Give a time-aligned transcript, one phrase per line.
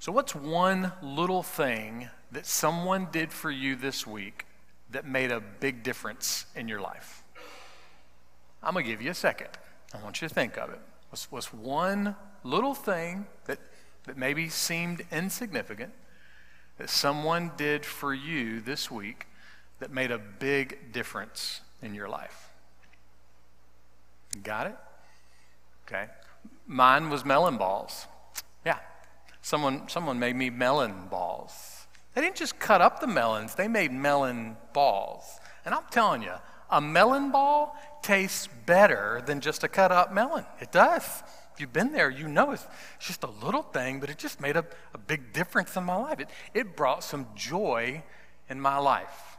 [0.00, 4.46] So, what's one little thing that someone did for you this week
[4.90, 7.22] that made a big difference in your life?
[8.62, 9.50] I'm going to give you a second.
[9.92, 10.80] I want you to think of it.
[11.10, 13.58] What's, what's one little thing that,
[14.04, 15.92] that maybe seemed insignificant
[16.78, 19.26] that someone did for you this week
[19.80, 22.48] that made a big difference in your life?
[24.42, 24.76] Got it?
[25.86, 26.06] Okay.
[26.66, 28.06] Mine was melon balls.
[29.42, 31.86] Someone, someone made me melon balls.
[32.14, 35.24] They didn't just cut up the melons, they made melon balls.
[35.64, 36.34] And I'm telling you,
[36.70, 40.44] a melon ball tastes better than just a cut up melon.
[40.60, 41.04] It does.
[41.52, 42.66] If you've been there, you know it's
[42.98, 46.20] just a little thing, but it just made a, a big difference in my life.
[46.20, 48.02] It, it brought some joy
[48.48, 49.38] in my life.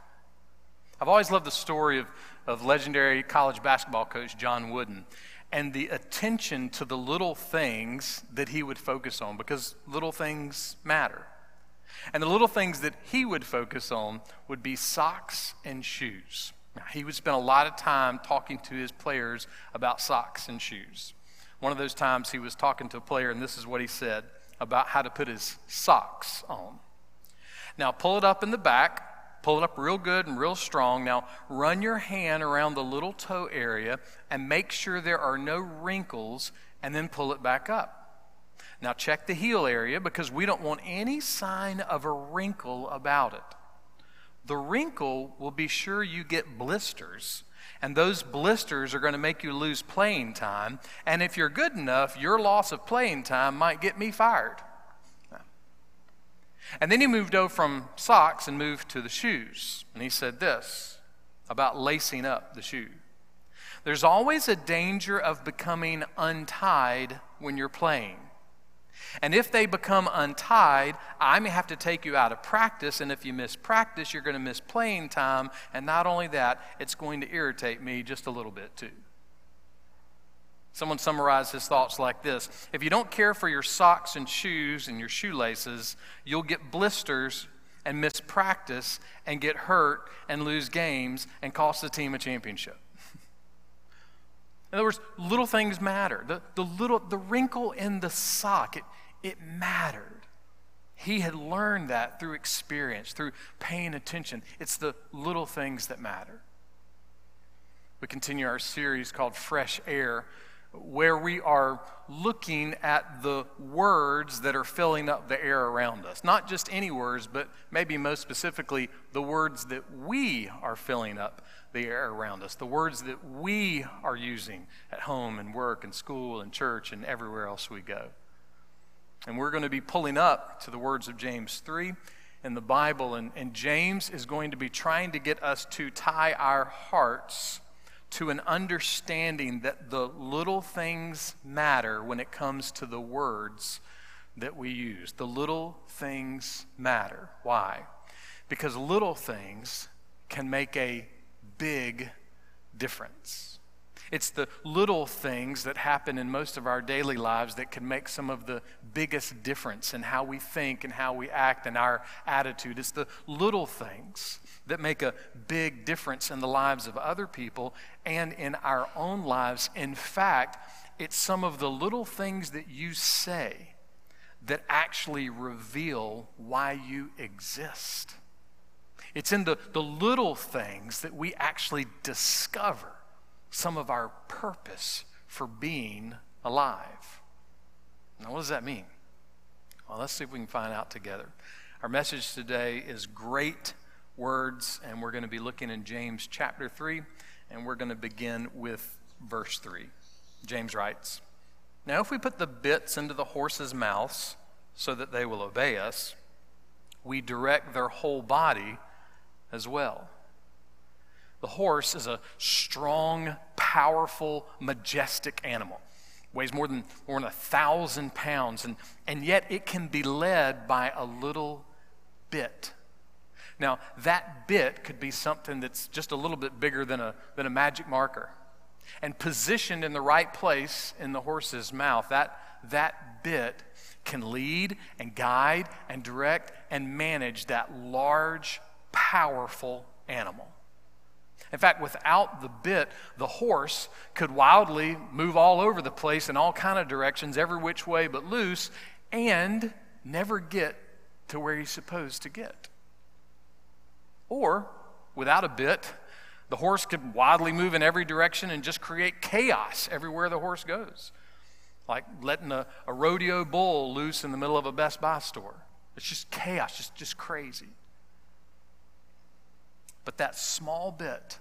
[0.99, 2.07] I've always loved the story of,
[2.45, 5.05] of legendary college basketball coach John Wooden
[5.51, 10.77] and the attention to the little things that he would focus on because little things
[10.83, 11.27] matter.
[12.13, 16.53] And the little things that he would focus on would be socks and shoes.
[16.75, 20.61] Now, he would spend a lot of time talking to his players about socks and
[20.61, 21.13] shoes.
[21.59, 23.87] One of those times he was talking to a player, and this is what he
[23.87, 24.23] said
[24.59, 26.79] about how to put his socks on.
[27.77, 29.10] Now, pull it up in the back
[29.43, 31.03] Pull it up real good and real strong.
[31.03, 35.57] Now, run your hand around the little toe area and make sure there are no
[35.57, 36.51] wrinkles,
[36.83, 37.97] and then pull it back up.
[38.81, 43.33] Now, check the heel area because we don't want any sign of a wrinkle about
[43.33, 43.43] it.
[44.45, 47.43] The wrinkle will be sure you get blisters,
[47.81, 50.79] and those blisters are going to make you lose playing time.
[51.05, 54.57] And if you're good enough, your loss of playing time might get me fired.
[56.79, 59.85] And then he moved over from socks and moved to the shoes.
[59.93, 60.99] And he said this
[61.49, 62.89] about lacing up the shoe.
[63.83, 68.17] There's always a danger of becoming untied when you're playing.
[69.21, 73.01] And if they become untied, I may have to take you out of practice.
[73.01, 75.49] And if you miss practice, you're going to miss playing time.
[75.73, 78.91] And not only that, it's going to irritate me just a little bit too.
[80.73, 84.87] Someone summarized his thoughts like this If you don't care for your socks and shoes
[84.87, 87.47] and your shoelaces, you'll get blisters
[87.85, 92.77] and miss practice and get hurt and lose games and cost the team a championship.
[94.71, 96.23] in other words, little things matter.
[96.27, 98.83] The, the, little, the wrinkle in the sock, it,
[99.23, 100.21] it mattered.
[100.95, 104.43] He had learned that through experience, through paying attention.
[104.59, 106.41] It's the little things that matter.
[107.99, 110.25] We continue our series called Fresh Air
[110.73, 116.23] where we are looking at the words that are filling up the air around us.
[116.23, 121.41] Not just any words, but maybe most specifically the words that we are filling up
[121.73, 125.93] the air around us, the words that we are using at home and work and
[125.93, 128.07] school and church and everywhere else we go.
[129.27, 131.93] And we're going to be pulling up to the words of James 3
[132.43, 135.91] in the Bible, and, and James is going to be trying to get us to
[135.91, 137.61] tie our hearts
[138.11, 143.79] to an understanding that the little things matter when it comes to the words
[144.37, 145.13] that we use.
[145.13, 147.29] The little things matter.
[147.43, 147.81] Why?
[148.49, 149.87] Because little things
[150.29, 151.07] can make a
[151.57, 152.09] big
[152.77, 153.59] difference.
[154.11, 158.09] It's the little things that happen in most of our daily lives that can make
[158.09, 158.61] some of the
[158.93, 162.77] biggest difference in how we think and how we act and our attitude.
[162.77, 165.13] It's the little things that make a
[165.47, 167.73] big difference in the lives of other people
[168.05, 169.69] and in our own lives.
[169.75, 170.57] In fact,
[170.99, 173.75] it's some of the little things that you say
[174.45, 178.15] that actually reveal why you exist.
[179.15, 182.91] It's in the, the little things that we actually discover
[183.51, 187.21] some of our purpose for being alive.
[188.19, 188.85] Now, what does that mean?
[189.87, 191.27] Well, let's see if we can find out together.
[191.83, 193.73] Our message today is great
[194.15, 197.01] words, and we're going to be looking in James chapter 3,
[197.49, 199.85] and we're going to begin with verse 3.
[200.45, 201.21] James writes
[201.85, 204.35] Now, if we put the bits into the horses' mouths
[204.75, 206.15] so that they will obey us,
[207.03, 208.77] we direct their whole body
[209.51, 210.07] as well.
[211.41, 215.81] The horse is a strong, powerful, majestic animal.
[216.33, 220.67] Weighs more than, more than a thousand pounds, and, and yet it can be led
[220.67, 221.65] by a little
[222.29, 222.73] bit
[223.61, 227.45] now, that bit could be something that's just a little bit bigger than a, than
[227.45, 228.31] a magic marker.
[229.03, 232.37] And positioned in the right place in the horse's mouth, that,
[232.71, 233.63] that bit
[234.03, 238.59] can lead and guide and direct and manage that large,
[238.91, 240.47] powerful animal.
[241.51, 246.37] In fact, without the bit, the horse could wildly move all over the place in
[246.37, 248.71] all kind of directions, every which way but loose,
[249.11, 249.73] and
[250.05, 250.75] never get
[251.27, 252.69] to where he's supposed to get.
[254.29, 254.67] Or,
[255.13, 255.91] without a bit,
[256.49, 260.63] the horse could wildly move in every direction and just create chaos everywhere the horse
[260.63, 261.11] goes.
[261.87, 265.55] Like letting a, a rodeo bull loose in the middle of a Best Buy store.
[265.97, 267.67] It's just chaos, just, just crazy.
[270.05, 271.39] But that small bit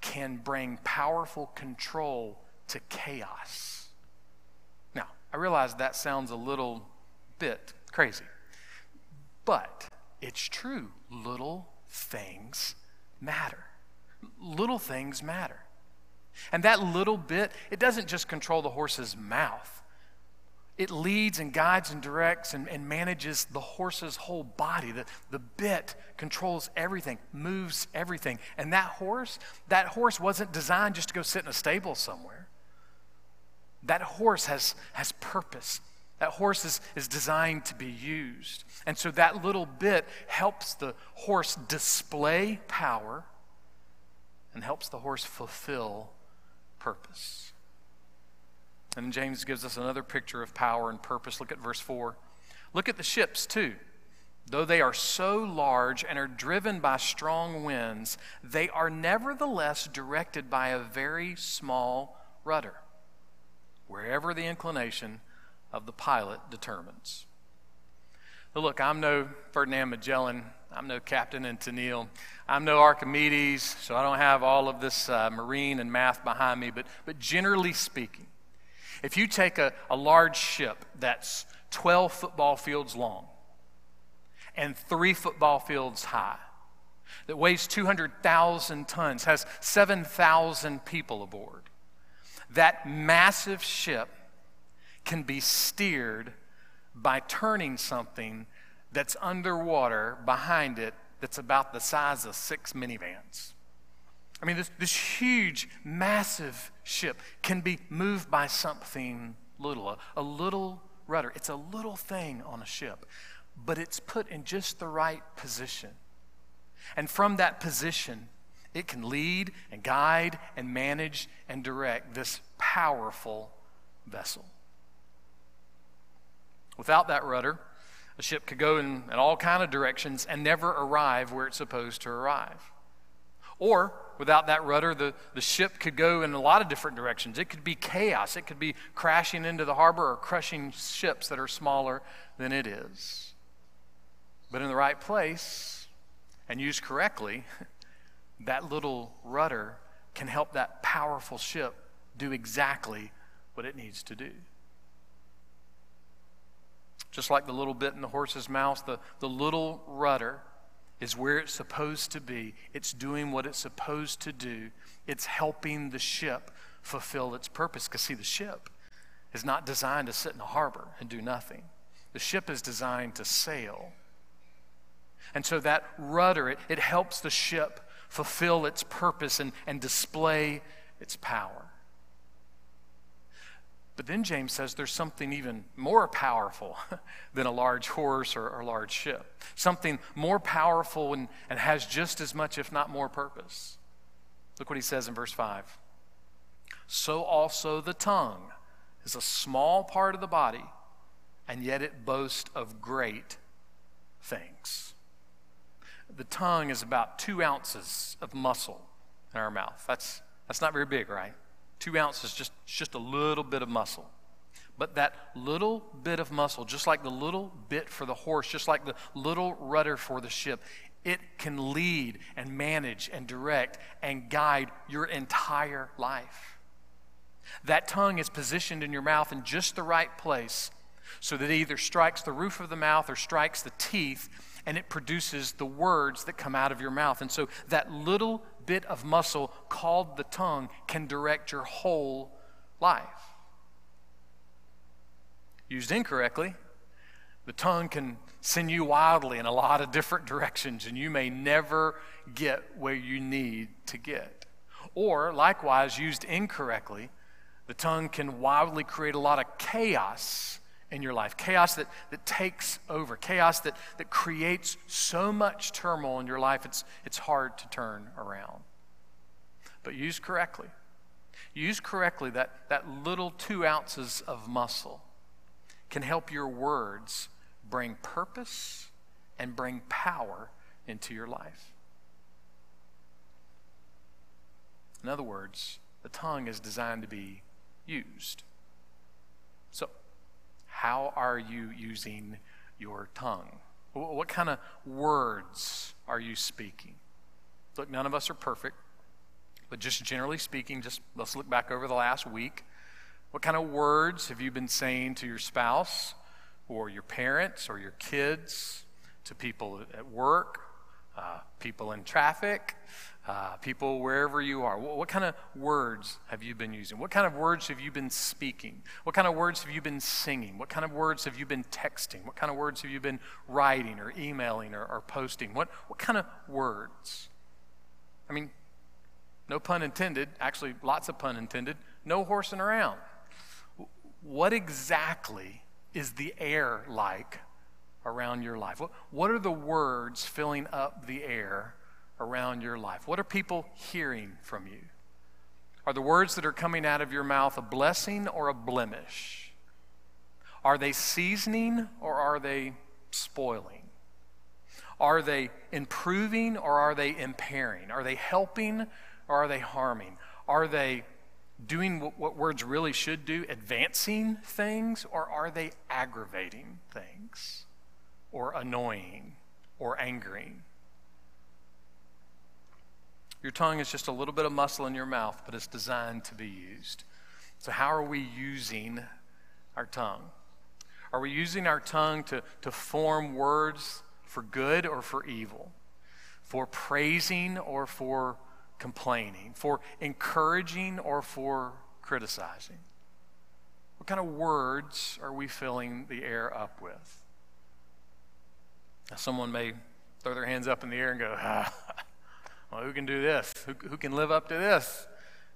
[0.00, 2.38] can bring powerful control
[2.68, 3.88] to chaos.
[4.94, 6.88] Now, I realize that sounds a little
[7.38, 8.24] bit crazy,
[9.44, 9.88] but
[10.20, 10.90] it's true.
[11.10, 12.74] Little things
[13.20, 13.64] matter.
[14.40, 15.60] Little things matter.
[16.52, 19.82] And that little bit, it doesn't just control the horse's mouth.
[20.78, 24.92] It leads and guides and directs and, and manages the horse's whole body.
[24.92, 28.38] The, the bit controls everything, moves everything.
[28.58, 29.38] And that horse,
[29.68, 32.48] that horse wasn't designed just to go sit in a stable somewhere.
[33.84, 35.80] That horse has, has purpose.
[36.18, 38.64] That horse is, is designed to be used.
[38.84, 43.24] And so that little bit helps the horse display power
[44.52, 46.10] and helps the horse fulfill
[46.78, 47.52] purpose.
[48.96, 51.38] And James gives us another picture of power and purpose.
[51.38, 52.16] Look at verse 4.
[52.72, 53.74] Look at the ships, too.
[54.48, 60.48] Though they are so large and are driven by strong winds, they are nevertheless directed
[60.48, 62.74] by a very small rudder,
[63.88, 65.20] wherever the inclination
[65.72, 67.26] of the pilot determines.
[68.54, 70.44] Look, I'm no Ferdinand Magellan.
[70.72, 72.08] I'm no Captain Tennille.
[72.48, 76.60] I'm no Archimedes, so I don't have all of this uh, marine and math behind
[76.60, 76.70] me.
[76.70, 78.26] But, but generally speaking,
[79.02, 83.26] if you take a, a large ship that's 12 football fields long
[84.56, 86.38] and three football fields high,
[87.26, 91.62] that weighs 200,000 tons, has 7,000 people aboard,
[92.50, 94.08] that massive ship
[95.04, 96.32] can be steered
[96.94, 98.46] by turning something
[98.92, 103.52] that's underwater behind it that's about the size of six minivans.
[104.42, 110.22] I mean, this, this huge, massive ship can be moved by something little, a, a
[110.22, 111.32] little rudder.
[111.34, 113.04] It's a little thing on a ship,
[113.56, 115.90] but it's put in just the right position.
[116.96, 118.28] And from that position,
[118.72, 123.50] it can lead and guide and manage and direct this powerful
[124.06, 124.44] vessel.
[126.76, 127.58] Without that rudder,
[128.16, 131.56] a ship could go in, in all kind of directions and never arrive where it's
[131.56, 132.70] supposed to arrive.
[133.58, 137.38] Or without that rudder, the, the ship could go in a lot of different directions.
[137.38, 138.36] It could be chaos.
[138.36, 142.02] It could be crashing into the harbor or crushing ships that are smaller
[142.38, 143.32] than it is.
[144.50, 145.86] But in the right place
[146.48, 147.44] and used correctly,
[148.40, 149.76] that little rudder
[150.14, 151.74] can help that powerful ship
[152.16, 153.12] do exactly
[153.54, 154.30] what it needs to do.
[157.10, 160.40] Just like the little bit in the horse's mouth, the, the little rudder
[161.00, 162.54] is where it's supposed to be.
[162.72, 164.70] It's doing what it's supposed to do.
[165.06, 166.50] It's helping the ship
[166.82, 167.86] fulfill its purpose.
[167.86, 168.70] Because, see, the ship
[169.34, 171.62] is not designed to sit in a harbor and do nothing,
[172.12, 173.92] the ship is designed to sail.
[175.34, 180.62] And so that rudder, it, it helps the ship fulfill its purpose and, and display
[181.00, 181.66] its power.
[183.96, 186.76] But then James says there's something even more powerful
[187.34, 189.42] than a large horse or, a large ship.
[189.54, 193.78] Something more powerful and, and has just as much, if not more, purpose.
[194.58, 195.78] Look what he says in verse 5.
[196.86, 198.52] So also the tongue
[199.04, 200.64] is a small part of the body,
[201.48, 203.38] and yet it boasts of great
[204.20, 204.92] things.
[206.14, 208.82] The tongue is about two ounces of muscle
[209.32, 209.84] in our mouth.
[209.86, 211.32] That's, that's not very big, right?
[211.78, 214.08] Two ounces, just, just a little bit of muscle.
[214.78, 218.68] But that little bit of muscle, just like the little bit for the horse, just
[218.68, 220.60] like the little rudder for the ship,
[221.04, 226.58] it can lead and manage and direct and guide your entire life.
[227.64, 230.70] That tongue is positioned in your mouth in just the right place
[231.20, 234.28] so that it either strikes the roof of the mouth or strikes the teeth
[234.66, 237.20] and it produces the words that come out of your mouth.
[237.22, 242.32] And so that little bit of muscle called the tongue can direct your whole
[242.80, 243.04] life.
[245.68, 246.54] Used incorrectly,
[247.46, 251.30] the tongue can send you wildly in a lot of different directions, and you may
[251.30, 252.00] never
[252.34, 254.44] get where you need to get.
[254.94, 257.10] Or, likewise, used incorrectly,
[257.66, 262.24] the tongue can wildly create a lot of chaos in your life chaos that, that
[262.24, 267.58] takes over, chaos that, that creates so much turmoil in your life, it's, it's hard
[267.58, 268.62] to turn around.
[269.82, 270.68] But used correctly,
[271.54, 275.02] used correctly, that, that little two ounces of muscle
[275.90, 277.28] can help your words
[277.68, 278.88] bring purpose
[279.38, 280.50] and bring power
[280.86, 281.72] into your life.
[285.02, 287.42] In other words, the tongue is designed to be
[287.86, 288.42] used.
[289.70, 289.88] So,
[290.76, 292.36] how are you using
[292.78, 293.48] your tongue?
[293.94, 296.96] What kind of words are you speaking?
[297.78, 298.76] Look, none of us are perfect,
[299.70, 302.62] but just generally speaking, just let's look back over the last week.
[303.30, 306.12] What kind of words have you been saying to your spouse
[306.68, 308.84] or your parents or your kids,
[309.24, 310.60] to people at work,
[311.16, 312.76] uh, people in traffic,
[313.26, 314.78] uh, people wherever you are.
[314.78, 316.98] What, what, kind of words have you been using?
[316.98, 318.82] What kind of words have you been speaking?
[319.02, 320.58] What kind of words have you been singing?
[320.58, 322.24] What kind of words have you been texting?
[322.24, 323.18] What kind of words have you been
[323.48, 325.54] writing or emailing or, or posting?
[325.54, 327.28] What, what kind of words?
[328.30, 328.50] I mean,
[329.48, 332.98] no pun intended, actually, lots of pun intended, no horsing around.
[334.22, 335.62] What exactly
[335.94, 337.40] is the air like
[338.04, 338.80] around your life?
[338.80, 341.75] What, what are the words filling up the air
[342.20, 343.06] around your life?
[343.06, 344.80] What are people hearing from you?
[345.86, 349.52] Are the words that are coming out of your mouth a blessing or a blemish?
[350.64, 352.72] Are they seasoning or are they
[353.12, 353.82] spoiling?
[354.98, 357.90] Are they improving or are they impairing?
[357.90, 358.86] Are they helping
[359.28, 360.16] or are they harming?
[360.48, 361.04] Are they
[361.64, 367.64] doing what, what, words really should do, advancing things, or are they aggravating things,
[368.30, 369.36] or annoying,
[369.78, 370.62] or angering?
[373.46, 376.24] Your tongue is just a little bit of muscle in your mouth, but it's designed
[376.24, 377.04] to be used.
[377.58, 378.98] So, how are we using
[379.76, 380.22] our tongue?
[381.12, 385.70] Are we using our tongue to, to form words for good or for evil?
[386.42, 388.36] For praising or for
[388.80, 389.52] complaining?
[389.54, 392.78] For encouraging or for criticizing?
[393.98, 397.22] What kind of words are we filling the air up with?
[399.08, 399.74] Now, someone may
[400.24, 401.72] throw their hands up in the air and go, ah,
[402.70, 403.52] well, who can do this?
[403.66, 405.06] Who, who can live up to this?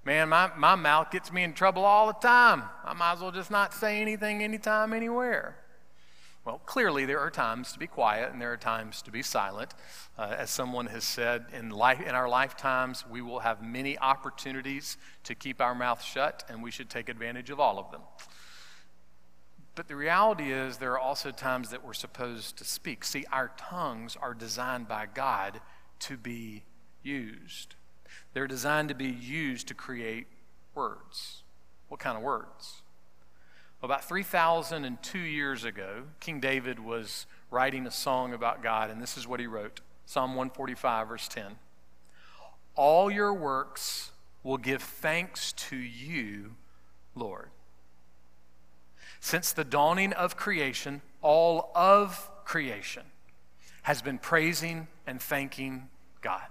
[0.05, 2.63] Man, my, my mouth gets me in trouble all the time.
[2.85, 5.57] I might as well just not say anything anytime, anywhere.
[6.45, 9.75] Well, clearly, there are times to be quiet and there are times to be silent.
[10.19, 14.97] Uh, as someone has said, in, life, in our lifetimes, we will have many opportunities
[15.25, 18.01] to keep our mouth shut, and we should take advantage of all of them.
[19.75, 23.05] But the reality is, there are also times that we're supposed to speak.
[23.05, 25.61] See, our tongues are designed by God
[26.01, 26.65] to be
[27.03, 27.75] used,
[28.33, 30.27] they're designed to be used to create
[30.75, 31.43] words.
[31.89, 32.83] What kind of words?
[33.83, 39.27] About 3,002 years ago, King David was writing a song about God, and this is
[39.27, 41.57] what he wrote Psalm 145, verse 10.
[42.75, 44.11] All your works
[44.43, 46.57] will give thanks to you,
[47.15, 47.49] Lord.
[49.21, 53.05] Since the dawning of creation, all of creation
[53.83, 55.89] has been praising and thanking
[56.21, 56.47] God.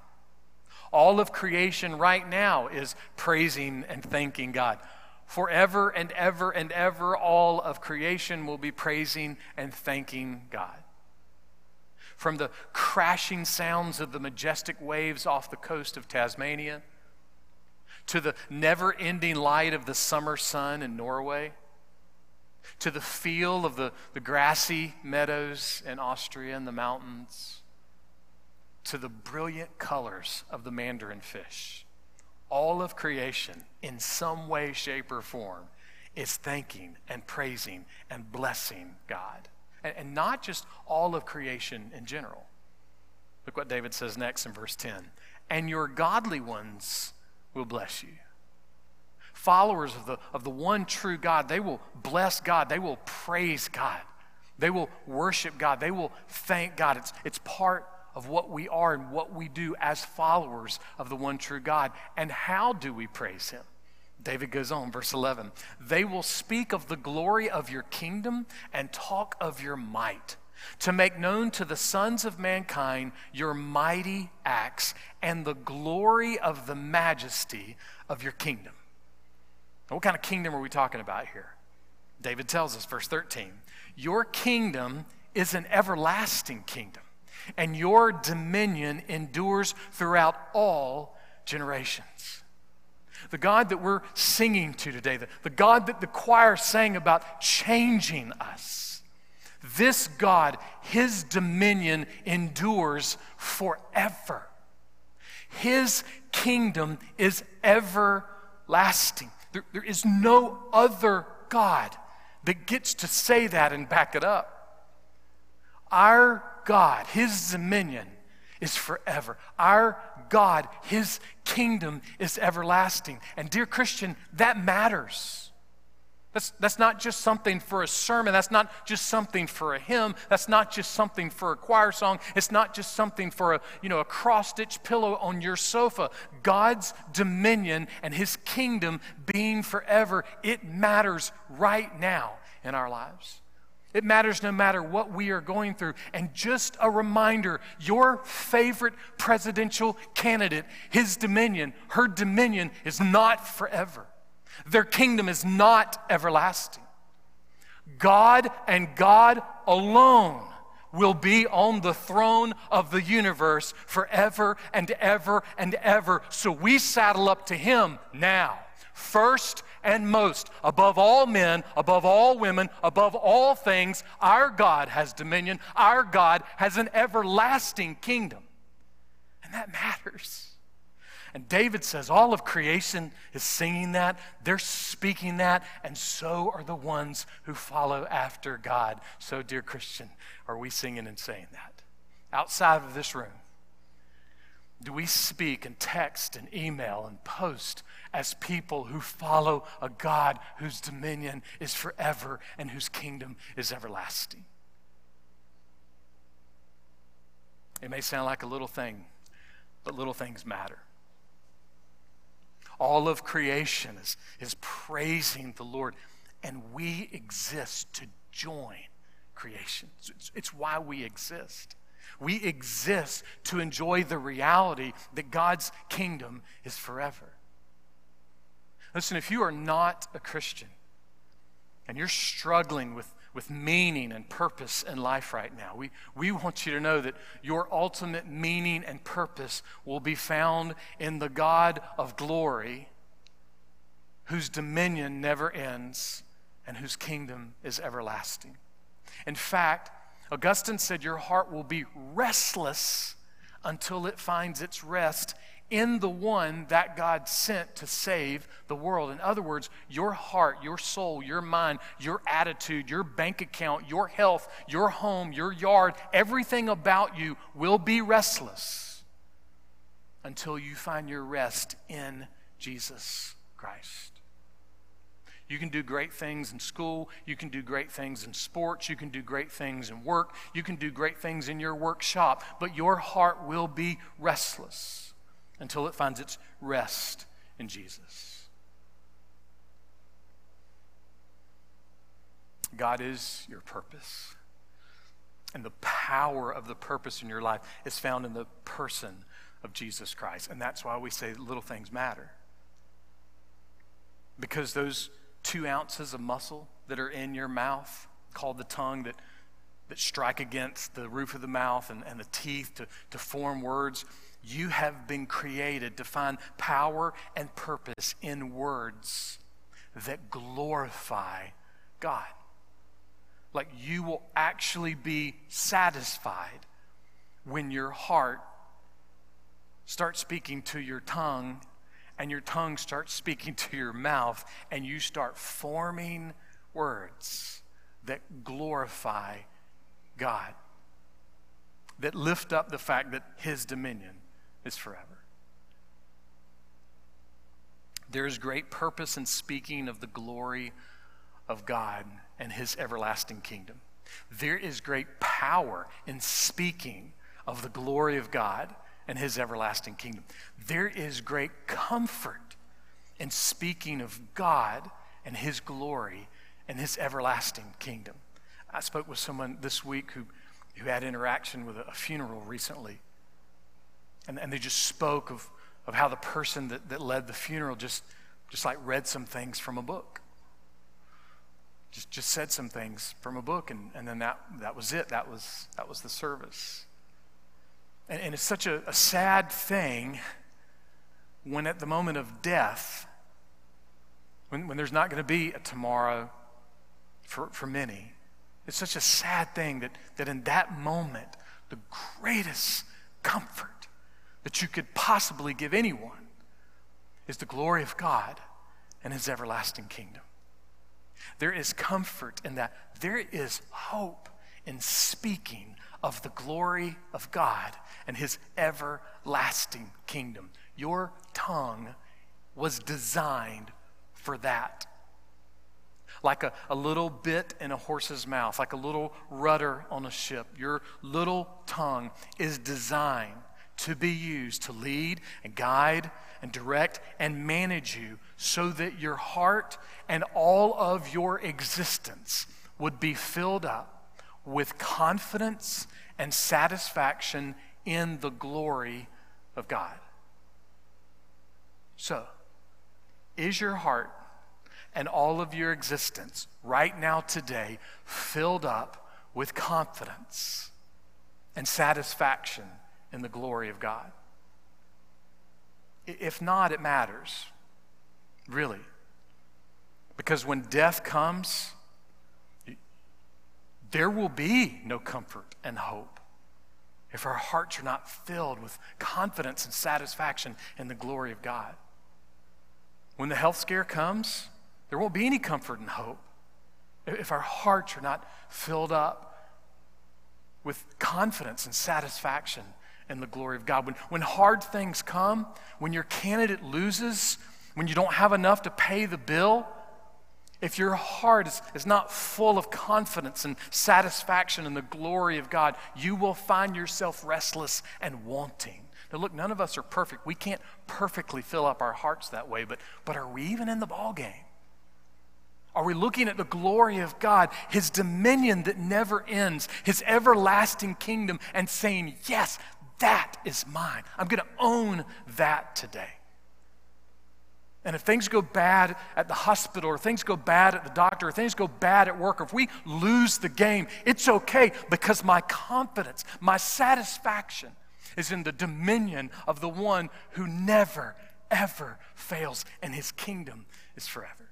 [0.92, 4.80] All of creation right now is praising and thanking God.
[5.26, 10.84] Forever and ever and ever, all of creation will be praising and thanking God.
[12.18, 16.82] From the crashing sounds of the majestic waves off the coast of Tasmania
[18.08, 21.54] to the never ending light of the summer sun in Norway
[22.80, 27.62] to the feel of the, the grassy meadows in Austria and the mountains
[28.90, 31.86] to the brilliant colors of the mandarin fish
[32.50, 35.66] all of creation, in some way, shape, or form,
[36.16, 39.48] is thanking and praising and blessing God.
[39.84, 42.46] And, and not just all of creation in general.
[43.46, 44.94] Look what David says next in verse 10
[45.52, 47.14] and your godly ones
[47.56, 48.10] will bless you.
[49.34, 53.68] Followers of the, of the one true God, they will bless God, they will praise
[53.68, 54.02] God,
[54.60, 56.98] they will worship God, they will thank God.
[56.98, 61.16] It's, it's part of what we are and what we do as followers of the
[61.16, 61.92] one true God.
[62.18, 63.64] And how do we praise him?
[64.22, 65.52] David goes on, verse 11.
[65.80, 70.36] They will speak of the glory of your kingdom and talk of your might,
[70.80, 76.68] to make known to the sons of mankind your mighty acts and the glory of
[76.68, 77.78] the majesty
[78.10, 78.74] of your kingdom.
[79.90, 81.56] Now, what kind of kingdom are we talking about here?
[82.22, 83.48] David tells us, verse 13,
[83.96, 87.04] Your kingdom is an everlasting kingdom
[87.58, 92.44] and your dominion endures throughout all generations.
[93.32, 97.42] The God that we're singing to today, the, the God that the choir sang about
[97.42, 99.02] changing us,
[99.78, 104.48] this God, his dominion endures forever.
[105.50, 109.32] His kingdom is everlasting.
[109.52, 111.96] There, there is no other God
[112.46, 114.56] that gets to say that and back it up.
[115.92, 118.06] Our God, His dominion
[118.62, 119.40] is forever.
[119.58, 119.98] Our
[120.30, 123.18] God, His kingdom is everlasting.
[123.36, 125.52] And, dear Christian, that matters.
[126.32, 128.34] That's, that's not just something for a sermon.
[128.34, 130.14] That's not just something for a hymn.
[130.30, 132.20] That's not just something for a choir song.
[132.36, 136.12] It's not just something for a, you know, a cross-stitch pillow on your sofa.
[136.44, 142.34] God's dominion and his kingdom being forever, it matters right now
[142.64, 143.42] in our lives.
[143.94, 145.94] It matters no matter what we are going through.
[146.14, 154.06] And just a reminder your favorite presidential candidate, his dominion, her dominion is not forever.
[154.68, 156.84] Their kingdom is not everlasting.
[157.98, 160.44] God and God alone
[160.92, 166.22] will be on the throne of the universe forever and ever and ever.
[166.30, 168.60] So we saddle up to Him now,
[168.94, 174.04] first and most, above all men, above all women, above all things.
[174.20, 178.44] Our God has dominion, our God has an everlasting kingdom.
[179.44, 180.50] And that matters.
[181.34, 186.64] And David says all of creation is singing that, they're speaking that, and so are
[186.64, 189.00] the ones who follow after God.
[189.20, 190.10] So, dear Christian,
[190.48, 191.84] are we singing and saying that?
[192.34, 193.28] Outside of this room,
[194.82, 197.84] do we speak and text and email and post
[198.14, 204.46] as people who follow a God whose dominion is forever and whose kingdom is everlasting?
[207.82, 209.06] It may sound like a little thing,
[209.84, 210.80] but little things matter.
[212.80, 215.96] All of creation is, is praising the Lord,
[216.42, 218.78] and we exist to join
[219.36, 219.90] creation.
[220.00, 221.76] It's, it's why we exist.
[222.20, 227.34] We exist to enjoy the reality that God's kingdom is forever.
[228.96, 230.70] Listen, if you are not a Christian
[231.88, 235.76] and you're struggling with with meaning and purpose in life right now.
[235.76, 240.76] We, we want you to know that your ultimate meaning and purpose will be found
[241.00, 242.90] in the God of glory,
[244.26, 246.24] whose dominion never ends
[246.66, 248.58] and whose kingdom is everlasting.
[249.26, 249.92] In fact,
[250.32, 253.16] Augustine said, Your heart will be restless
[253.64, 255.36] until it finds its rest
[255.70, 259.12] in the one that God sent to save the world.
[259.12, 264.08] In other words, your heart, your soul, your mind, your attitude, your bank account, your
[264.08, 269.04] health, your home, your yard, everything about you will be restless
[270.24, 274.19] until you find your rest in Jesus Christ.
[275.50, 277.10] You can do great things in school.
[277.26, 278.88] You can do great things in sports.
[278.88, 280.36] You can do great things in work.
[280.54, 282.44] You can do great things in your workshop.
[282.60, 285.14] But your heart will be restless
[285.60, 287.26] until it finds its rest
[287.58, 288.44] in Jesus.
[292.78, 294.36] God is your purpose.
[295.56, 299.26] And the power of the purpose in your life is found in the person
[299.64, 300.52] of Jesus Christ.
[300.52, 302.34] And that's why we say little things matter.
[304.40, 305.10] Because those
[305.44, 309.16] two ounces of muscle that are in your mouth, called the tongue, that,
[309.88, 313.62] that strike against the roof of the mouth and, and the teeth to, to form
[313.62, 314.06] words,
[314.44, 319.40] you have been created to find power and purpose in words
[320.06, 321.48] that glorify
[322.00, 322.26] God.
[323.54, 326.66] Like you will actually be satisfied
[327.44, 328.40] when your heart
[329.86, 331.60] starts speaking to your tongue
[332.20, 336.34] and your tongue starts speaking to your mouth and you start forming
[336.74, 337.62] words
[338.06, 339.38] that glorify
[340.18, 340.54] God,
[341.98, 344.18] that lift up the fact that His dominion
[344.66, 345.06] is forever.
[348.12, 350.74] There is great purpose in speaking of the glory
[351.48, 352.06] of God
[352.40, 353.82] and his everlasting kingdom.
[354.32, 357.14] There is great power in speaking
[357.46, 358.74] of the glory of God
[359.10, 360.24] and his everlasting kingdom.
[360.68, 362.56] There is great comfort
[363.20, 364.92] in speaking of God
[365.26, 366.28] and his glory
[366.68, 368.14] and his everlasting kingdom.
[368.72, 370.26] I spoke with someone this week who,
[370.76, 373.00] who had interaction with a funeral recently.
[374.28, 375.50] And, and they just spoke of,
[375.88, 378.04] of how the person that, that led the funeral just,
[378.52, 380.22] just like read some things from a book.
[381.90, 385.10] Just, just said some things from a book, and, and then that, that was it.
[385.10, 386.86] That was, that was the service.
[388.10, 390.20] And, and it's such a, a sad thing
[391.44, 393.08] when at the moment of death,
[394.50, 396.30] when, when there's not going to be a tomorrow
[397.22, 398.14] for, for many,
[398.68, 401.38] it's such a sad thing that, that in that moment,
[401.70, 401.78] the
[402.20, 402.84] greatest
[403.24, 403.88] comfort
[404.44, 406.28] that you could possibly give anyone
[407.28, 408.40] is the glory of God
[409.04, 410.22] and his everlasting kingdom.
[411.38, 412.76] There is comfort in that.
[413.00, 414.30] There is hope
[414.66, 417.76] in speaking of the glory of God
[418.08, 420.50] and his everlasting kingdom.
[420.76, 421.96] Your tongue
[422.56, 423.72] was designed
[424.14, 424.86] for that.
[426.24, 430.12] Like a, a little bit in a horse's mouth, like a little rudder on a
[430.12, 433.42] ship, your little tongue is designed
[433.78, 439.16] to be used to lead and guide and direct and manage you so that your
[439.16, 439.78] heart
[440.10, 443.99] and all of your existence would be filled up
[444.46, 449.08] with confidence and satisfaction in the glory
[449.56, 449.96] of God.
[451.98, 452.26] So,
[453.36, 454.12] is your heart
[454.94, 460.72] and all of your existence right now, today, filled up with confidence
[461.56, 462.66] and satisfaction
[463.12, 464.12] in the glory of God?
[466.06, 467.46] If not, it matters,
[468.48, 468.80] really.
[470.18, 471.72] Because when death comes,
[473.92, 476.20] there will be no comfort and hope
[477.12, 481.76] if our hearts are not filled with confidence and satisfaction in the glory of God.
[483.18, 484.48] When the health scare comes,
[484.90, 486.20] there won't be any comfort and hope
[487.06, 489.50] if our hearts are not filled up
[490.64, 492.64] with confidence and satisfaction
[493.10, 493.86] in the glory of God.
[493.86, 495.48] When, when hard things come,
[495.80, 497.38] when your candidate loses,
[497.74, 499.68] when you don't have enough to pay the bill,
[500.62, 505.50] if your heart is, is not full of confidence and satisfaction in the glory of
[505.50, 508.82] God, you will find yourself restless and wanting.
[509.12, 510.26] Now, look, none of us are perfect.
[510.26, 513.80] We can't perfectly fill up our hearts that way, but, but are we even in
[513.80, 514.46] the ball game?
[515.76, 520.96] Are we looking at the glory of God, His dominion that never ends, His everlasting
[520.96, 522.60] kingdom, and saying, Yes,
[523.00, 524.04] that is mine?
[524.18, 525.06] I'm going to own
[525.38, 526.19] that today.
[527.86, 531.30] And if things go bad at the hospital, or things go bad at the doctor,
[531.30, 535.24] or things go bad at work, or if we lose the game, it's okay because
[535.24, 537.72] my confidence, my satisfaction
[538.18, 541.16] is in the dominion of the one who never,
[541.50, 543.66] ever fails, and his kingdom
[543.96, 544.50] is forever.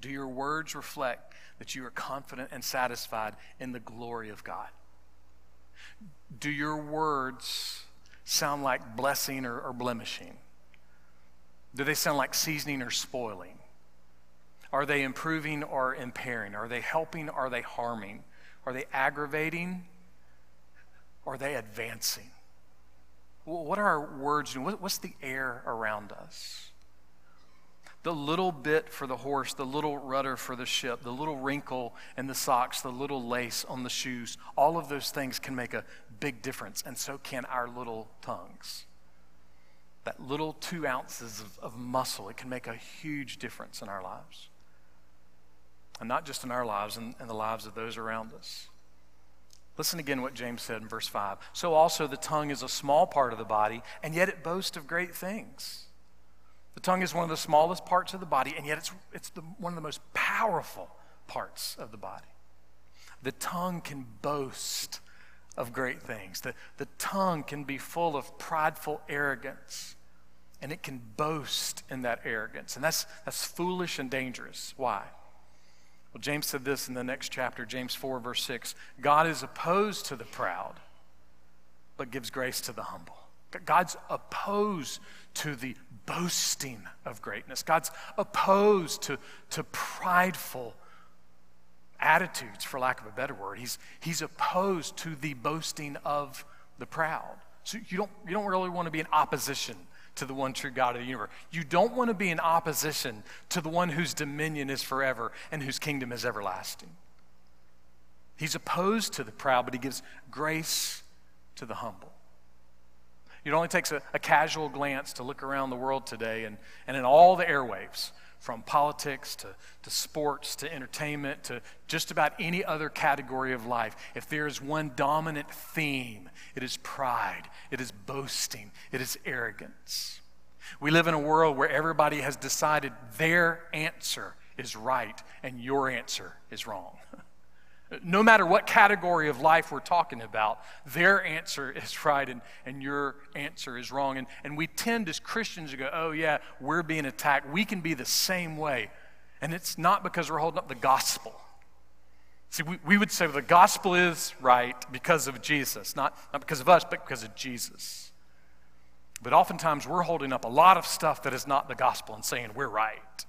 [0.00, 4.68] Do your words reflect that you are confident and satisfied in the glory of God?
[6.38, 7.84] Do your words
[8.24, 10.36] sound like blessing or, or blemishing?
[11.74, 13.58] Do they sound like seasoning or spoiling?
[14.72, 16.54] Are they improving or impairing?
[16.54, 18.22] Are they helping or are they harming?
[18.66, 19.84] Are they aggravating?
[21.24, 22.30] Or are they advancing?
[23.44, 24.76] What are our words doing?
[24.76, 26.69] What's the air around us?
[28.02, 31.94] The little bit for the horse, the little rudder for the ship, the little wrinkle
[32.16, 35.74] in the socks, the little lace on the shoes, all of those things can make
[35.74, 35.84] a
[36.18, 38.86] big difference, and so can our little tongues.
[40.04, 44.02] That little two ounces of, of muscle, it can make a huge difference in our
[44.02, 44.48] lives.
[46.00, 48.68] And not just in our lives, in, in the lives of those around us.
[49.76, 51.36] Listen again what James said in verse 5.
[51.52, 54.78] So also the tongue is a small part of the body, and yet it boasts
[54.78, 55.84] of great things.
[56.74, 59.30] The tongue is one of the smallest parts of the body, and yet it's, it's
[59.30, 60.90] the, one of the most powerful
[61.26, 62.26] parts of the body.
[63.22, 65.00] The tongue can boast
[65.56, 66.40] of great things.
[66.40, 69.96] The, the tongue can be full of prideful arrogance,
[70.62, 72.76] and it can boast in that arrogance.
[72.76, 74.74] And that's, that's foolish and dangerous.
[74.76, 75.04] Why?
[76.12, 80.06] Well, James said this in the next chapter, James 4, verse 6 God is opposed
[80.06, 80.74] to the proud,
[81.96, 83.19] but gives grace to the humble.
[83.58, 85.00] God's opposed
[85.34, 85.74] to the
[86.06, 87.62] boasting of greatness.
[87.62, 89.18] God's opposed to,
[89.50, 90.74] to prideful
[92.00, 93.58] attitudes, for lack of a better word.
[93.58, 96.44] He's, he's opposed to the boasting of
[96.78, 97.36] the proud.
[97.64, 99.76] So you don't, you don't really want to be in opposition
[100.16, 101.30] to the one true God of the universe.
[101.50, 105.62] You don't want to be in opposition to the one whose dominion is forever and
[105.62, 106.90] whose kingdom is everlasting.
[108.36, 111.02] He's opposed to the proud, but he gives grace
[111.56, 112.09] to the humble.
[113.44, 116.96] It only takes a, a, casual glance to look around the world today and, and
[116.96, 119.48] in all the airwaves, from politics to,
[119.82, 123.94] to sports to entertainment to just about any other category of life.
[124.14, 130.20] If there is one dominant theme, it is pride, it is boasting, it is arrogance.
[130.80, 135.90] We live in a world where everybody has decided their answer is right and your
[135.90, 136.96] answer is wrong.
[138.04, 142.82] No matter what category of life we're talking about, their answer is right and, and
[142.82, 144.18] your answer is wrong.
[144.18, 147.50] And, and we tend as Christians to go, oh, yeah, we're being attacked.
[147.50, 148.90] We can be the same way.
[149.40, 151.34] And it's not because we're holding up the gospel.
[152.50, 156.40] See, we, we would say well, the gospel is right because of Jesus, not, not
[156.40, 158.10] because of us, but because of Jesus.
[159.22, 162.24] But oftentimes we're holding up a lot of stuff that is not the gospel and
[162.24, 163.26] saying we're right.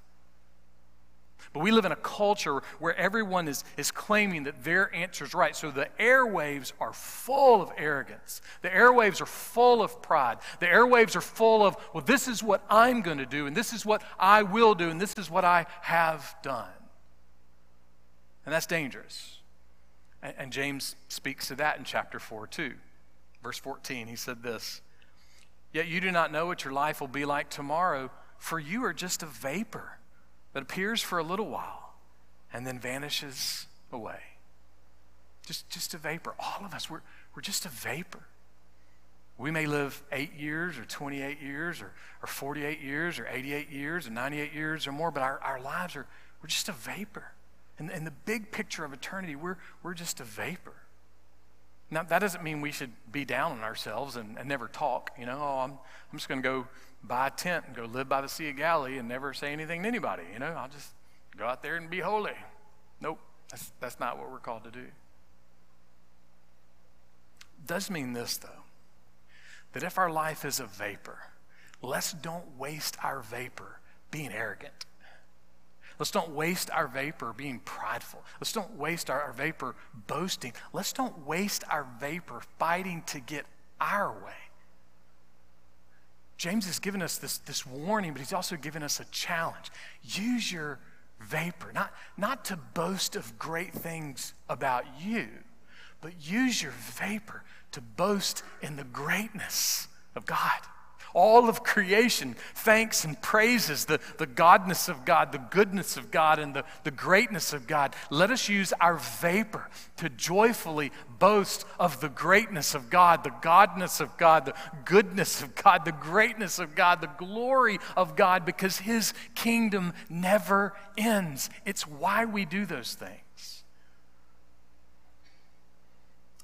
[1.54, 5.34] But we live in a culture where everyone is, is claiming that their answer is
[5.34, 5.56] right.
[5.56, 8.42] So the airwaves are full of arrogance.
[8.62, 10.38] The airwaves are full of pride.
[10.60, 13.74] The airwaves are full of, well, this is what I'm going to do, and this
[13.74, 16.70] is what I will do, and this is what I have done.
[18.46, 19.40] And that's dangerous.
[20.22, 22.74] And, and James speaks to that in chapter 4 too.
[23.44, 24.82] Verse 14, he said this
[25.74, 28.94] Yet you do not know what your life will be like tomorrow, for you are
[28.94, 29.98] just a vapor
[30.54, 31.94] that appears for a little while
[32.54, 34.20] and then vanishes away.
[35.46, 36.34] Just, just a vapor.
[36.40, 37.02] All of us, we're,
[37.36, 38.22] we're just a vapor.
[39.38, 44.08] We may live eight years or 28 years or, or 48 years or 88 years
[44.08, 46.06] or 98 years or more, but our, our lives are,
[46.42, 47.32] we're just a vapor.
[47.80, 50.74] In, in the big picture of eternity, we're, we're just a vapor.
[51.90, 55.12] Now, that doesn't mean we should be down on ourselves and, and never talk.
[55.20, 56.68] You know, oh, I'm, I'm just going to go
[57.04, 59.84] buy a tent and go live by the Sea of Galilee and never say anything
[59.84, 60.24] to anybody.
[60.34, 60.92] You know, I'll just
[61.38, 62.32] go out there and be holy.
[63.00, 64.80] Nope, that's, that's not what we're called to do.
[64.80, 64.94] It
[67.66, 68.64] Does mean this, though,
[69.74, 71.18] that if our life is a vapor,
[71.82, 73.80] let's don't waste our vapor
[74.12, 74.86] being arrogant.
[75.98, 78.24] Let's don't waste our vapor being prideful.
[78.40, 79.76] Let's don't waste our, our vapor
[80.08, 80.54] boasting.
[80.74, 83.46] Let's don't waste our vapor fighting to get
[83.80, 84.51] our way.
[86.42, 89.70] James has given us this, this warning, but he's also given us a challenge.
[90.02, 90.80] Use your
[91.20, 95.28] vapor, not, not to boast of great things about you,
[96.02, 100.40] but use your vapor to boast in the greatness of God.
[101.14, 106.40] All of creation thanks and praises the, the godness of God, the goodness of God,
[106.40, 107.96] and the, the greatness of God.
[108.10, 114.02] Let us use our vapor to joyfully boast of the greatness of God, the godness
[114.02, 114.54] of God, the
[114.86, 120.74] goodness of God, the greatness of God, the glory of God, because His kingdom never
[120.98, 121.50] ends.
[121.66, 123.64] It's why we do those things.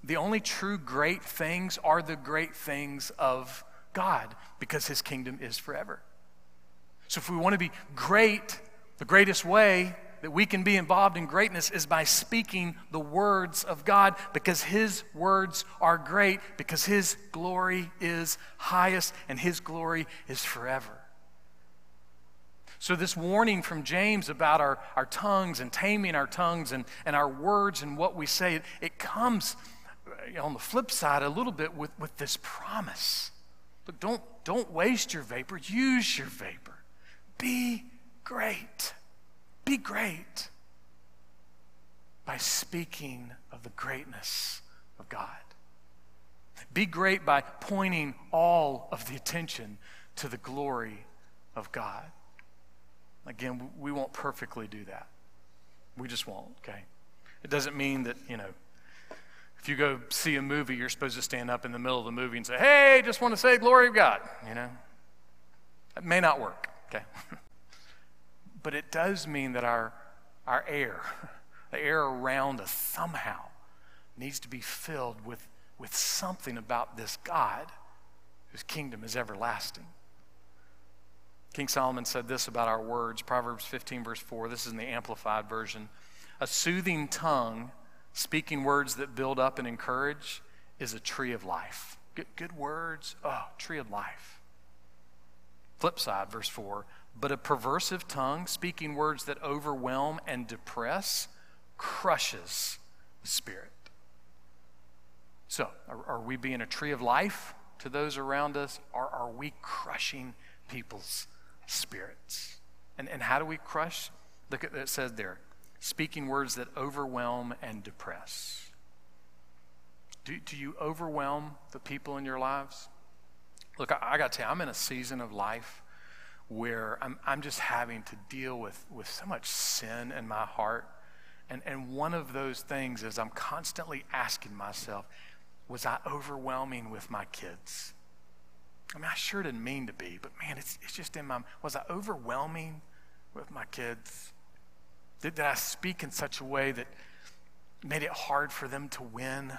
[0.03, 3.65] The only true great things are the great things of
[3.97, 6.03] God because his kingdom is forever.
[7.07, 8.59] So if we want to be great,
[8.99, 13.63] the greatest way that we can be involved in greatness is by speaking the words
[13.63, 20.05] of God because His words are great, because His glory is highest and His glory
[20.27, 20.99] is forever.
[22.77, 27.15] So, this warning from James about our, our tongues and taming our tongues and, and
[27.15, 29.55] our words and what we say, it, it comes
[30.07, 33.31] uh, on the flip side a little bit with, with this promise
[33.87, 35.57] Look, don't, don't waste your vapor.
[35.57, 36.75] Use your vapor.
[37.37, 37.85] Be
[38.23, 38.93] great.
[39.65, 40.49] Be great
[42.25, 44.61] by speaking of the greatness
[44.99, 45.29] of God.
[46.73, 49.77] Be great by pointing all of the attention
[50.17, 51.05] to the glory
[51.55, 52.03] of God.
[53.25, 55.07] Again, we won't perfectly do that.
[55.97, 56.83] We just won't, okay?
[57.43, 58.49] It doesn't mean that, you know,
[59.59, 62.05] if you go see a movie, you're supposed to stand up in the middle of
[62.05, 64.21] the movie and say, Hey, just want to say glory of God.
[64.47, 64.69] You know?
[65.95, 67.03] That may not work, okay?
[68.63, 69.93] but it does mean that our,
[70.45, 71.01] our air,
[71.71, 73.39] the air around us somehow
[74.17, 77.71] needs to be filled with, with something about this God
[78.51, 79.85] whose kingdom is everlasting.
[81.53, 84.49] King Solomon said this about our words, Proverbs 15, verse 4.
[84.49, 85.89] This is in the Amplified Version.
[86.39, 87.71] A soothing tongue
[88.17, 90.41] Speaking words that build up and encourage
[90.79, 91.99] is a tree of life.
[92.15, 94.41] Good, good words, oh, tree of life.
[95.77, 101.27] Flip side, verse 4 But a perversive tongue, speaking words that overwhelm and depress,
[101.77, 102.79] crushes
[103.21, 103.69] the spirit.
[105.47, 109.29] So, are, are we being a tree of life to those around us, or are
[109.29, 110.33] we crushing
[110.67, 111.27] people's
[111.67, 112.57] spirits?
[112.97, 114.09] And, and how do we crush?
[114.49, 115.37] Look at what it says there
[115.79, 118.71] speaking words that overwhelm and depress.
[120.25, 122.89] Do, do you overwhelm the people in your lives?
[123.79, 125.81] Look, I, I got to tell you, I'm in a season of life
[126.49, 130.87] where I'm, I'm just having to deal with, with so much sin in my heart.
[131.49, 135.05] And, and one of those things is I'm constantly asking myself,
[135.69, 137.93] was I overwhelming with my kids?
[138.95, 141.41] I mean, I sure didn't mean to be, but man, it's, it's just in my,
[141.61, 142.81] was I overwhelming
[143.33, 144.31] with my kids?
[145.21, 146.87] Did, did I speak in such a way that
[147.83, 149.53] made it hard for them to win?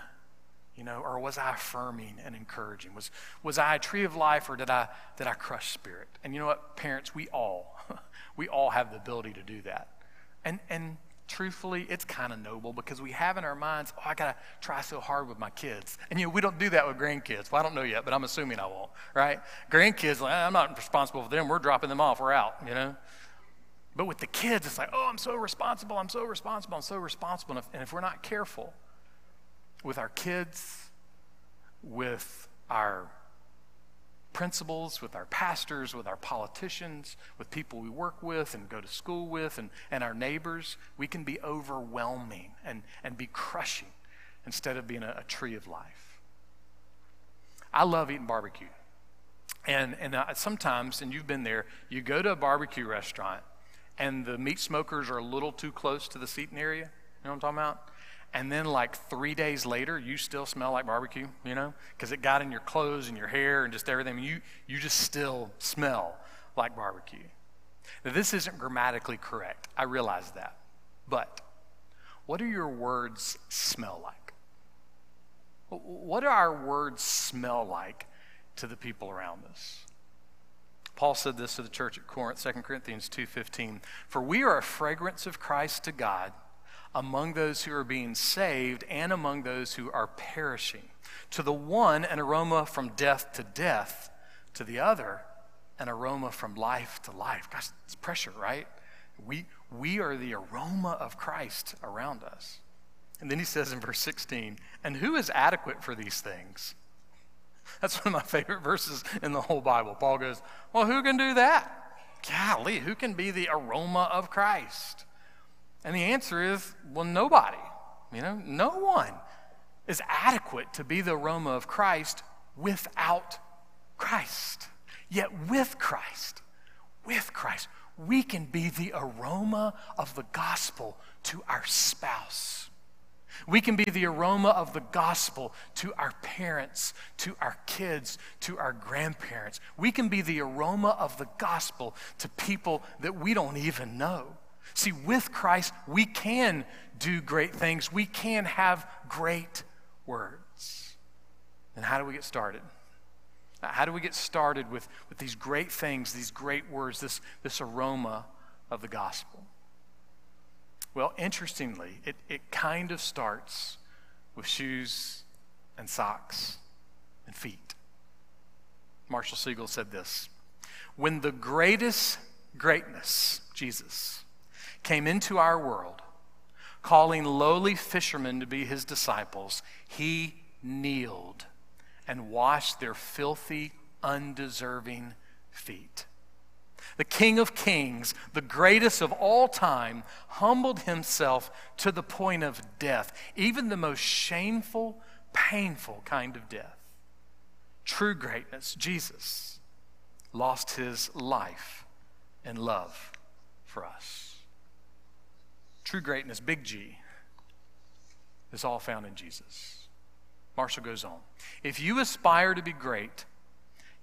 [0.77, 2.95] You know, or was I affirming and encouraging?
[2.95, 3.11] Was,
[3.43, 6.09] was I a tree of life or did I, did I crush spirit?
[6.23, 7.77] And you know what, parents, we all,
[8.37, 9.89] we all have the ability to do that.
[10.45, 14.15] And, and truthfully, it's kind of noble because we have in our minds, oh, I
[14.15, 15.99] got to try so hard with my kids.
[16.11, 17.53] And, you know, we don't do that with grandkids.
[17.53, 19.41] Well, I don't know yet, but I'm assuming I won't, right?
[19.71, 21.49] Grandkids, I'm not responsible for them.
[21.49, 22.21] We're dropping them off.
[22.21, 22.97] We're out, you know?
[23.99, 26.99] But with the kids, it's like, oh, I'm so responsible, I'm so responsible, I'm so
[26.99, 27.57] responsible.
[27.57, 28.73] And if, and if we're not careful
[29.83, 30.91] with our kids,
[31.83, 33.11] with our
[34.33, 38.87] principals, with our pastors, with our politicians, with people we work with and go to
[38.87, 43.89] school with, and, and our neighbors, we can be overwhelming and, and be crushing
[44.47, 46.21] instead of being a, a tree of life.
[47.75, 48.69] I love eating barbecue.
[49.67, 53.43] And, and uh, sometimes, and you've been there, you go to a barbecue restaurant
[53.99, 56.85] and the meat smokers are a little too close to the seating area.
[56.85, 57.89] You know what I'm talking about?
[58.35, 62.21] And then, like three days later, you still smell like barbecue, you know, because it
[62.21, 64.19] got in your clothes and your hair and just everything.
[64.19, 66.15] You, you just still smell
[66.57, 67.25] like barbecue.
[68.05, 69.69] Now, this isn't grammatically correct.
[69.77, 70.57] I realize that.
[71.09, 71.41] But
[72.27, 74.35] what do your words smell like?
[75.71, 78.07] What do our words smell like
[78.57, 79.85] to the people around us?
[80.99, 84.63] Paul said this to the church at Corinth, 2 Corinthians 2:15, "For we are a
[84.63, 86.33] fragrance of Christ to God
[86.93, 90.91] among those who are being saved and among those who are perishing.
[91.31, 94.11] To the one an aroma from death to death,
[94.55, 95.25] to the other
[95.79, 98.67] an aroma from life to life." Gosh, it's pressure, right?
[99.19, 102.59] We we are the aroma of Christ around us.
[103.21, 106.75] And then he says in verse 16, "And who is adequate for these things?"
[107.81, 109.95] That's one of my favorite verses in the whole Bible.
[109.95, 111.73] Paul goes, Well, who can do that?
[112.29, 115.05] Golly, who can be the aroma of Christ?
[115.85, 117.59] And the answer is, Well, nobody.
[118.13, 119.13] You know, no one
[119.87, 122.23] is adequate to be the aroma of Christ
[122.57, 123.39] without
[123.97, 124.69] Christ.
[125.11, 126.43] Yet with Christ,
[127.05, 132.71] with Christ, we can be the aroma of the gospel to our spouse
[133.47, 138.59] we can be the aroma of the gospel to our parents, to our kids, to
[138.59, 139.61] our grandparents.
[139.77, 144.27] We can be the aroma of the gospel to people that we don't even know.
[144.75, 146.65] See, with Christ, we can
[146.99, 149.63] do great things, we can have great
[150.07, 150.97] words.
[151.77, 152.61] And how do we get started?
[153.61, 157.61] How do we get started with, with these great things, these great words, this, this
[157.61, 158.27] aroma
[158.71, 159.45] of the gospel?
[160.95, 163.77] Well, interestingly, it, it kind of starts
[164.35, 165.23] with shoes
[165.77, 166.59] and socks
[167.27, 167.75] and feet.
[169.09, 170.29] Marshall Segal said this
[170.97, 172.19] When the greatest
[172.57, 174.25] greatness, Jesus,
[174.83, 176.03] came into our world,
[176.83, 181.47] calling lowly fishermen to be his disciples, he kneeled
[182.07, 183.73] and washed their filthy,
[184.03, 185.15] undeserving
[185.51, 186.07] feet
[186.99, 192.61] the King of Kings, the greatest of all time, humbled himself to the point of
[192.79, 194.99] death, even the most shameful,
[195.33, 196.77] painful kind of death.
[197.85, 199.61] True greatness, Jesus
[200.33, 201.87] lost his life
[202.45, 203.13] in love
[203.65, 204.37] for us.
[205.85, 206.99] True greatness, big G,
[208.53, 209.87] is all found in Jesus.
[210.57, 211.19] Marshall goes on.
[211.63, 213.25] If you aspire to be great,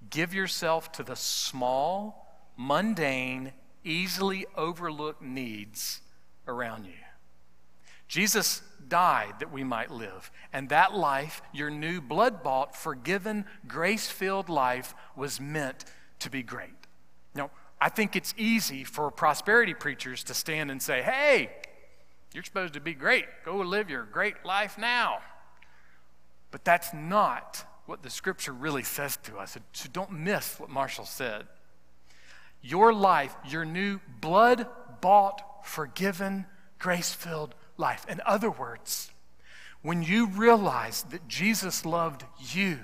[0.10, 2.25] give yourself to the small,
[2.58, 6.02] mundane, easily overlooked needs
[6.48, 6.91] around you.
[8.08, 14.08] Jesus died that we might live, and that life, your new blood bought, forgiven, grace
[14.08, 15.86] filled life, was meant
[16.20, 16.70] to be great.
[17.34, 17.50] Now,
[17.82, 21.52] I think it's easy for prosperity preachers to stand and say, hey,
[22.34, 23.26] you're supposed to be great.
[23.44, 25.20] Go live your great life now.
[26.52, 29.58] But that's not what the scripture really says to us.
[29.74, 31.48] So don't miss what Marshall said
[32.65, 34.67] your life, your new blood
[34.99, 36.45] bought, forgiven,
[36.80, 38.06] grace filled life.
[38.10, 39.12] In other words,
[39.82, 42.80] when you realize that Jesus loved you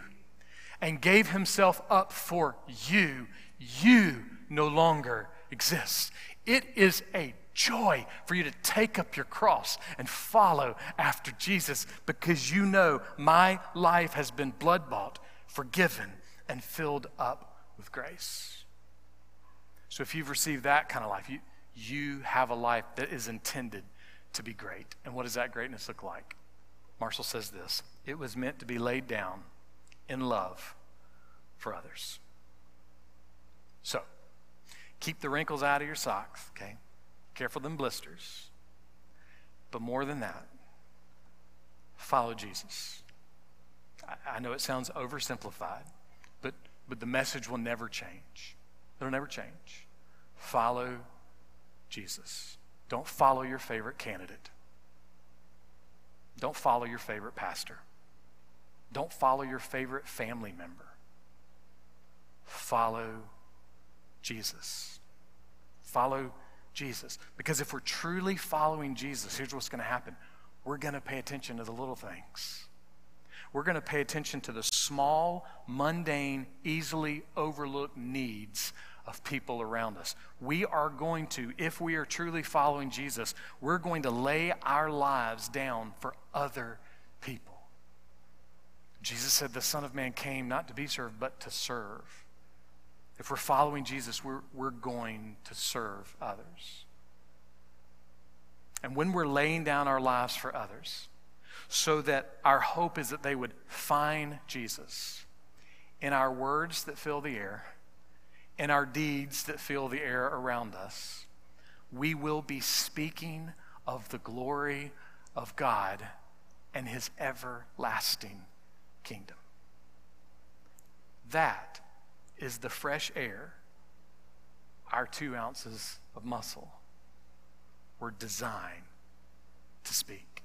[0.79, 2.55] and gave himself up for
[2.87, 6.11] you, you no longer exist.
[6.45, 11.87] It is a joy for you to take up your cross and follow after Jesus
[12.05, 15.17] because you know my life has been blood bought,
[15.47, 16.11] forgiven,
[16.47, 18.60] and filled up with grace.
[19.91, 21.39] So if you've received that kind of life, you,
[21.75, 23.83] you have a life that is intended
[24.31, 24.95] to be great.
[25.03, 26.37] And what does that greatness look like?
[27.01, 29.43] Marshall says this it was meant to be laid down
[30.07, 30.75] in love
[31.57, 32.19] for others.
[33.83, 34.03] So,
[35.01, 36.77] keep the wrinkles out of your socks, okay?
[37.35, 38.47] Careful them blisters.
[39.71, 40.47] But more than that,
[41.97, 43.03] follow Jesus.
[44.07, 45.83] I, I know it sounds oversimplified,
[46.41, 46.53] but,
[46.87, 48.55] but the message will never change.
[49.01, 49.87] It'll never change.
[50.35, 50.99] Follow
[51.89, 52.57] Jesus.
[52.87, 54.51] Don't follow your favorite candidate.
[56.39, 57.79] Don't follow your favorite pastor.
[58.93, 60.85] Don't follow your favorite family member.
[62.45, 63.23] Follow
[64.21, 64.99] Jesus.
[65.81, 66.31] Follow
[66.73, 67.17] Jesus.
[67.37, 70.15] Because if we're truly following Jesus, here's what's going to happen
[70.63, 72.67] we're going to pay attention to the little things.
[73.53, 78.73] We're going to pay attention to the small, mundane, easily overlooked needs
[79.11, 80.15] of people around us.
[80.39, 84.89] We are going to, if we are truly following Jesus, we're going to lay our
[84.89, 86.79] lives down for other
[87.19, 87.57] people.
[89.01, 92.23] Jesus said the Son of Man came not to be served, but to serve.
[93.19, 96.85] If we're following Jesus, we're, we're going to serve others.
[98.81, 101.09] And when we're laying down our lives for others,
[101.67, 105.25] so that our hope is that they would find Jesus
[105.99, 107.65] in our words that fill the air,
[108.61, 111.25] and our deeds that fill the air around us,
[111.91, 113.49] we will be speaking
[113.87, 114.91] of the glory
[115.35, 116.05] of God
[116.71, 118.43] and his everlasting
[119.03, 119.37] kingdom.
[121.31, 121.79] That
[122.37, 123.55] is the fresh air
[124.91, 126.71] our two ounces of muscle
[127.99, 128.83] were designed
[129.85, 130.43] to speak.